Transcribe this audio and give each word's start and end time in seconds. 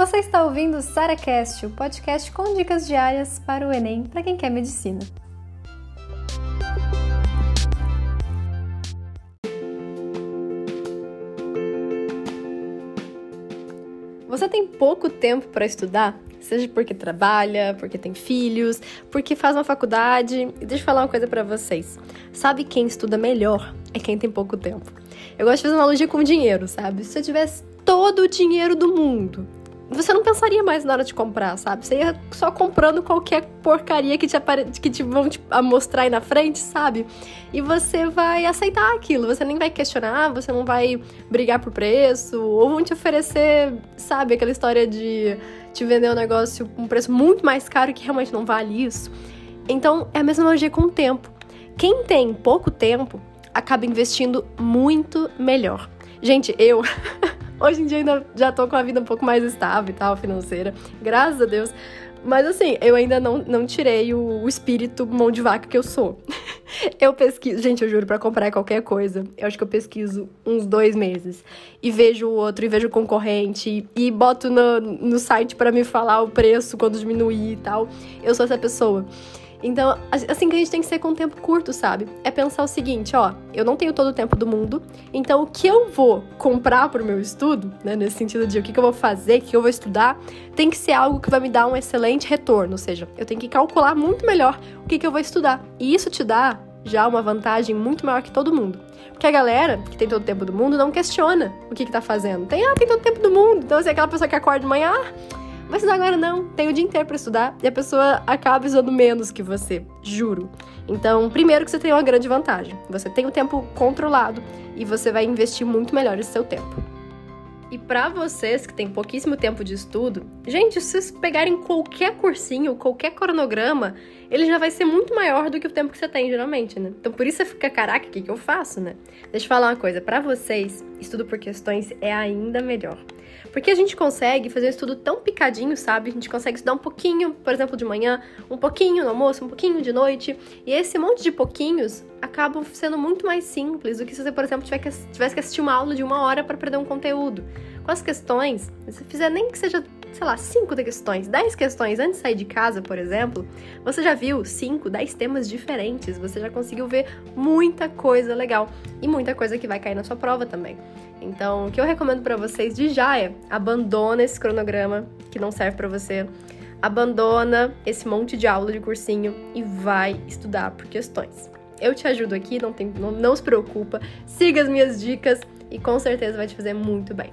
Você 0.00 0.16
está 0.16 0.42
ouvindo 0.42 0.78
o 0.78 0.80
SaraCast, 0.80 1.66
o 1.66 1.70
podcast 1.72 2.32
com 2.32 2.54
dicas 2.54 2.86
diárias 2.86 3.38
para 3.38 3.68
o 3.68 3.70
Enem 3.70 4.04
para 4.04 4.22
quem 4.22 4.34
quer 4.34 4.48
medicina. 4.48 5.00
Você 14.26 14.48
tem 14.48 14.66
pouco 14.66 15.10
tempo 15.10 15.48
para 15.48 15.66
estudar? 15.66 16.18
Seja 16.40 16.66
porque 16.66 16.94
trabalha, 16.94 17.76
porque 17.78 17.98
tem 17.98 18.14
filhos, 18.14 18.80
porque 19.10 19.36
faz 19.36 19.54
uma 19.54 19.64
faculdade. 19.64 20.48
E 20.62 20.64
deixa 20.64 20.82
eu 20.82 20.86
falar 20.86 21.02
uma 21.02 21.08
coisa 21.08 21.26
para 21.26 21.42
vocês. 21.42 21.98
Sabe 22.32 22.64
quem 22.64 22.86
estuda 22.86 23.18
melhor? 23.18 23.74
É 23.92 23.98
quem 23.98 24.16
tem 24.16 24.30
pouco 24.30 24.56
tempo. 24.56 24.90
Eu 25.38 25.44
gosto 25.44 25.56
de 25.56 25.62
fazer 25.64 25.74
uma 25.74 25.82
analogia 25.82 26.08
com 26.08 26.22
dinheiro, 26.22 26.66
sabe? 26.66 27.04
Se 27.04 27.18
eu 27.18 27.22
tivesse 27.22 27.62
todo 27.84 28.20
o 28.20 28.28
dinheiro 28.28 28.74
do 28.74 28.96
mundo, 28.96 29.59
você 29.90 30.12
não 30.12 30.22
pensaria 30.22 30.62
mais 30.62 30.84
na 30.84 30.92
hora 30.92 31.04
de 31.04 31.12
comprar, 31.12 31.56
sabe? 31.56 31.84
Você 31.84 31.96
ia 31.96 32.20
só 32.30 32.50
comprando 32.52 33.02
qualquer 33.02 33.42
porcaria 33.60 34.16
que 34.16 34.26
te, 34.26 34.36
apare... 34.36 34.66
que 34.66 34.88
te 34.88 35.02
vão 35.02 35.28
te 35.28 35.40
mostrar 35.62 36.02
aí 36.02 36.10
na 36.10 36.20
frente, 36.20 36.60
sabe? 36.60 37.04
E 37.52 37.60
você 37.60 38.06
vai 38.06 38.46
aceitar 38.46 38.94
aquilo, 38.94 39.26
você 39.26 39.44
nem 39.44 39.58
vai 39.58 39.68
questionar, 39.68 40.32
você 40.32 40.52
não 40.52 40.64
vai 40.64 41.00
brigar 41.28 41.58
por 41.58 41.72
preço, 41.72 42.40
ou 42.40 42.70
vão 42.70 42.84
te 42.84 42.92
oferecer, 42.92 43.74
sabe, 43.96 44.34
aquela 44.34 44.52
história 44.52 44.86
de 44.86 45.36
te 45.72 45.84
vender 45.84 46.08
um 46.10 46.14
negócio 46.14 46.66
com 46.68 46.82
um 46.82 46.88
preço 46.88 47.10
muito 47.10 47.44
mais 47.44 47.68
caro 47.68 47.92
que 47.92 48.04
realmente 48.04 48.32
não 48.32 48.44
vale 48.46 48.84
isso. 48.84 49.10
Então, 49.68 50.08
é 50.14 50.20
a 50.20 50.22
mesma 50.22 50.44
analogia 50.44 50.70
com 50.70 50.82
o 50.82 50.90
tempo. 50.90 51.28
Quem 51.76 52.04
tem 52.04 52.32
pouco 52.32 52.70
tempo 52.70 53.20
acaba 53.52 53.84
investindo 53.86 54.46
muito 54.58 55.28
melhor. 55.36 55.90
Gente, 56.22 56.54
eu 56.58 56.82
Hoje 57.60 57.82
em 57.82 57.86
dia 57.86 57.98
ainda 57.98 58.26
já 58.34 58.50
tô 58.50 58.66
com 58.66 58.74
a 58.74 58.82
vida 58.82 59.00
um 59.00 59.04
pouco 59.04 59.22
mais 59.22 59.44
estável 59.44 59.90
e 59.90 59.92
tal, 59.92 60.16
financeira, 60.16 60.72
graças 61.02 61.42
a 61.42 61.44
Deus. 61.44 61.70
Mas 62.24 62.46
assim, 62.46 62.76
eu 62.80 62.94
ainda 62.94 63.18
não, 63.20 63.38
não 63.38 63.66
tirei 63.66 64.12
o, 64.14 64.42
o 64.42 64.48
espírito 64.48 65.06
mão 65.06 65.30
de 65.30 65.42
vaca 65.42 65.68
que 65.68 65.76
eu 65.76 65.82
sou. 65.82 66.18
eu 67.00 67.12
pesquiso, 67.12 67.62
gente, 67.62 67.82
eu 67.82 67.88
juro, 67.88 68.06
para 68.06 68.18
comprar 68.18 68.50
qualquer 68.50 68.82
coisa, 68.82 69.24
eu 69.36 69.46
acho 69.46 69.56
que 69.56 69.64
eu 69.64 69.68
pesquiso 69.68 70.28
uns 70.44 70.66
dois 70.66 70.94
meses. 70.94 71.44
E 71.82 71.90
vejo 71.90 72.28
o 72.28 72.32
outro, 72.32 72.64
e 72.64 72.68
vejo 72.68 72.88
o 72.88 72.90
concorrente, 72.90 73.86
e, 73.96 74.06
e 74.06 74.10
boto 74.10 74.50
no, 74.50 74.80
no 74.80 75.18
site 75.18 75.54
para 75.54 75.72
me 75.72 75.84
falar 75.84 76.22
o 76.22 76.28
preço 76.28 76.76
quando 76.76 76.98
diminuir 76.98 77.52
e 77.52 77.56
tal. 77.56 77.88
Eu 78.22 78.34
sou 78.34 78.44
essa 78.44 78.58
pessoa. 78.58 79.06
Então, 79.62 79.98
assim 80.10 80.48
que 80.48 80.56
a 80.56 80.58
gente 80.58 80.70
tem 80.70 80.80
que 80.80 80.86
ser 80.86 80.98
com 80.98 81.08
um 81.08 81.14
tempo 81.14 81.40
curto, 81.40 81.72
sabe? 81.72 82.06
É 82.24 82.30
pensar 82.30 82.62
o 82.62 82.66
seguinte, 82.66 83.14
ó, 83.14 83.34
eu 83.52 83.64
não 83.64 83.76
tenho 83.76 83.92
todo 83.92 84.08
o 84.08 84.12
tempo 84.12 84.34
do 84.34 84.46
mundo, 84.46 84.82
então 85.12 85.42
o 85.42 85.46
que 85.46 85.66
eu 85.66 85.90
vou 85.90 86.24
comprar 86.38 86.88
pro 86.88 87.04
meu 87.04 87.20
estudo, 87.20 87.72
né, 87.84 87.94
nesse 87.94 88.16
sentido 88.16 88.46
de 88.46 88.58
o 88.58 88.62
que, 88.62 88.72
que 88.72 88.78
eu 88.78 88.82
vou 88.82 88.92
fazer, 88.92 89.40
o 89.40 89.42
que 89.42 89.54
eu 89.54 89.60
vou 89.60 89.68
estudar, 89.68 90.18
tem 90.56 90.70
que 90.70 90.76
ser 90.76 90.92
algo 90.92 91.20
que 91.20 91.30
vai 91.30 91.40
me 91.40 91.50
dar 91.50 91.66
um 91.66 91.76
excelente 91.76 92.26
retorno, 92.26 92.72
ou 92.72 92.78
seja, 92.78 93.08
eu 93.18 93.26
tenho 93.26 93.40
que 93.40 93.48
calcular 93.48 93.94
muito 93.94 94.24
melhor 94.24 94.58
o 94.84 94.88
que, 94.88 94.98
que 94.98 95.06
eu 95.06 95.10
vou 95.10 95.20
estudar. 95.20 95.62
E 95.78 95.94
isso 95.94 96.08
te 96.08 96.24
dá 96.24 96.58
já 96.84 97.06
uma 97.06 97.22
vantagem 97.22 97.74
muito 97.74 98.06
maior 98.06 98.22
que 98.22 98.30
todo 98.30 98.54
mundo. 98.54 98.78
Porque 99.10 99.26
a 99.26 99.30
galera 99.30 99.78
que 99.90 99.96
tem 99.96 100.08
todo 100.08 100.22
o 100.22 100.24
tempo 100.24 100.44
do 100.44 100.52
mundo 100.52 100.78
não 100.78 100.90
questiona 100.90 101.52
o 101.70 101.74
que, 101.74 101.84
que 101.84 101.92
tá 101.92 102.00
fazendo. 102.00 102.46
Tem, 102.46 102.64
ah, 102.64 102.74
tem 102.74 102.88
todo 102.88 103.00
o 103.00 103.02
tempo 103.02 103.20
do 103.20 103.30
mundo. 103.30 103.60
Então, 103.64 103.78
assim, 103.78 103.90
aquela 103.90 104.08
pessoa 104.08 104.26
que 104.26 104.34
acorda 104.34 104.60
de 104.60 104.66
manhã, 104.66 104.92
ah, 104.94 105.12
Vai 105.70 105.76
estudar 105.76 105.94
agora 105.94 106.16
não, 106.16 106.48
tem 106.48 106.66
o 106.66 106.72
dia 106.72 106.82
inteiro 106.82 107.06
para 107.06 107.14
estudar 107.14 107.56
e 107.62 107.68
a 107.68 107.70
pessoa 107.70 108.24
acaba 108.26 108.66
estudando 108.66 108.90
menos 108.90 109.30
que 109.30 109.40
você, 109.40 109.86
juro. 110.02 110.50
Então, 110.88 111.30
primeiro 111.30 111.64
que 111.64 111.70
você 111.70 111.78
tem 111.78 111.92
uma 111.92 112.02
grande 112.02 112.26
vantagem. 112.26 112.76
Você 112.90 113.08
tem 113.08 113.24
o 113.24 113.30
tempo 113.30 113.64
controlado 113.76 114.42
e 114.74 114.84
você 114.84 115.12
vai 115.12 115.24
investir 115.24 115.64
muito 115.64 115.94
melhor 115.94 116.18
esse 116.18 116.32
seu 116.32 116.42
tempo. 116.42 116.82
E 117.70 117.78
para 117.78 118.08
vocês 118.08 118.66
que 118.66 118.74
têm 118.74 118.90
pouquíssimo 118.90 119.36
tempo 119.36 119.62
de 119.62 119.74
estudo, 119.74 120.26
gente, 120.44 120.80
se 120.80 120.88
vocês 120.88 121.10
pegarem 121.12 121.62
qualquer 121.62 122.16
cursinho, 122.16 122.74
qualquer 122.74 123.12
cronograma, 123.12 123.94
ele 124.30 124.46
já 124.46 124.58
vai 124.58 124.70
ser 124.70 124.84
muito 124.84 125.14
maior 125.14 125.50
do 125.50 125.58
que 125.58 125.66
o 125.66 125.70
tempo 125.70 125.90
que 125.90 125.98
você 125.98 126.08
tem 126.08 126.30
geralmente, 126.30 126.78
né? 126.78 126.92
Então 127.00 127.12
por 127.12 127.26
isso 127.26 127.38
você 127.38 127.44
fica, 127.44 127.68
caraca, 127.68 128.06
o 128.06 128.10
que, 128.10 128.22
que 128.22 128.30
eu 128.30 128.36
faço, 128.36 128.80
né? 128.80 128.94
Deixa 129.30 129.46
eu 129.46 129.48
falar 129.48 129.68
uma 129.68 129.76
coisa, 129.76 130.00
para 130.00 130.20
vocês, 130.20 130.84
estudo 131.00 131.24
por 131.24 131.38
questões 131.38 131.92
é 132.00 132.12
ainda 132.12 132.62
melhor. 132.62 132.98
Porque 133.52 133.70
a 133.70 133.74
gente 133.74 133.96
consegue 133.96 134.48
fazer 134.48 134.66
um 134.66 134.70
estudo 134.70 134.96
tão 134.96 135.20
picadinho, 135.20 135.76
sabe? 135.76 136.10
A 136.10 136.12
gente 136.12 136.28
consegue 136.28 136.56
estudar 136.56 136.74
um 136.74 136.78
pouquinho, 136.78 137.32
por 137.32 137.52
exemplo, 137.52 137.76
de 137.76 137.84
manhã, 137.84 138.22
um 138.48 138.56
pouquinho 138.56 139.02
no 139.02 139.10
almoço, 139.10 139.44
um 139.44 139.48
pouquinho 139.48 139.82
de 139.82 139.92
noite. 139.92 140.36
E 140.64 140.72
esse 140.72 140.98
monte 140.98 141.22
de 141.22 141.32
pouquinhos 141.32 142.04
acabam 142.22 142.64
sendo 142.72 142.96
muito 142.96 143.26
mais 143.26 143.44
simples 143.44 143.98
do 143.98 144.06
que 144.06 144.14
se 144.14 144.22
você, 144.22 144.30
por 144.30 144.44
exemplo, 144.44 144.66
tivesse 144.66 145.34
que 145.34 145.40
assistir 145.40 145.60
uma 145.60 145.72
aula 145.72 145.94
de 145.94 146.02
uma 146.02 146.22
hora 146.22 146.44
para 146.44 146.54
aprender 146.54 146.76
um 146.76 146.84
conteúdo. 146.84 147.44
Com 147.82 147.90
as 147.90 148.02
questões, 148.02 148.70
se 148.86 148.92
você 148.92 149.04
fizer 149.04 149.30
nem 149.30 149.50
que 149.50 149.58
seja 149.58 149.82
sei 150.12 150.26
lá, 150.26 150.36
5 150.36 150.76
questões, 150.76 151.28
10 151.28 151.54
questões 151.54 151.98
antes 151.98 152.16
de 152.16 152.22
sair 152.22 152.34
de 152.34 152.44
casa, 152.44 152.82
por 152.82 152.98
exemplo, 152.98 153.46
você 153.84 154.02
já 154.02 154.14
viu 154.14 154.44
5, 154.44 154.90
10 154.90 155.14
temas 155.14 155.48
diferentes, 155.48 156.18
você 156.18 156.40
já 156.40 156.50
conseguiu 156.50 156.86
ver 156.86 157.06
muita 157.36 157.88
coisa 157.88 158.34
legal 158.34 158.68
e 159.00 159.08
muita 159.08 159.34
coisa 159.34 159.56
que 159.58 159.66
vai 159.66 159.78
cair 159.78 159.94
na 159.94 160.04
sua 160.04 160.16
prova 160.16 160.44
também. 160.44 160.76
Então, 161.20 161.66
o 161.66 161.70
que 161.70 161.80
eu 161.80 161.84
recomendo 161.84 162.22
para 162.22 162.36
vocês 162.36 162.74
de 162.74 162.88
já 162.88 163.18
é 163.18 163.32
abandona 163.48 164.22
esse 164.22 164.40
cronograma 164.40 165.06
que 165.30 165.38
não 165.38 165.50
serve 165.50 165.76
para 165.76 165.88
você. 165.88 166.26
Abandona 166.80 167.74
esse 167.84 168.08
monte 168.08 168.36
de 168.36 168.46
aula 168.46 168.72
de 168.72 168.80
cursinho 168.80 169.34
e 169.54 169.62
vai 169.62 170.18
estudar 170.26 170.70
por 170.70 170.86
questões. 170.86 171.50
Eu 171.78 171.94
te 171.94 172.06
ajudo 172.06 172.34
aqui, 172.34 172.60
não, 172.60 172.72
tem, 172.72 172.92
não, 172.98 173.10
não 173.10 173.36
se 173.36 173.42
preocupa. 173.42 174.00
Siga 174.26 174.62
as 174.62 174.68
minhas 174.68 175.00
dicas 175.00 175.40
e 175.70 175.78
com 175.78 175.98
certeza 175.98 176.36
vai 176.36 176.46
te 176.46 176.54
fazer 176.54 176.74
muito 176.74 177.14
bem. 177.14 177.32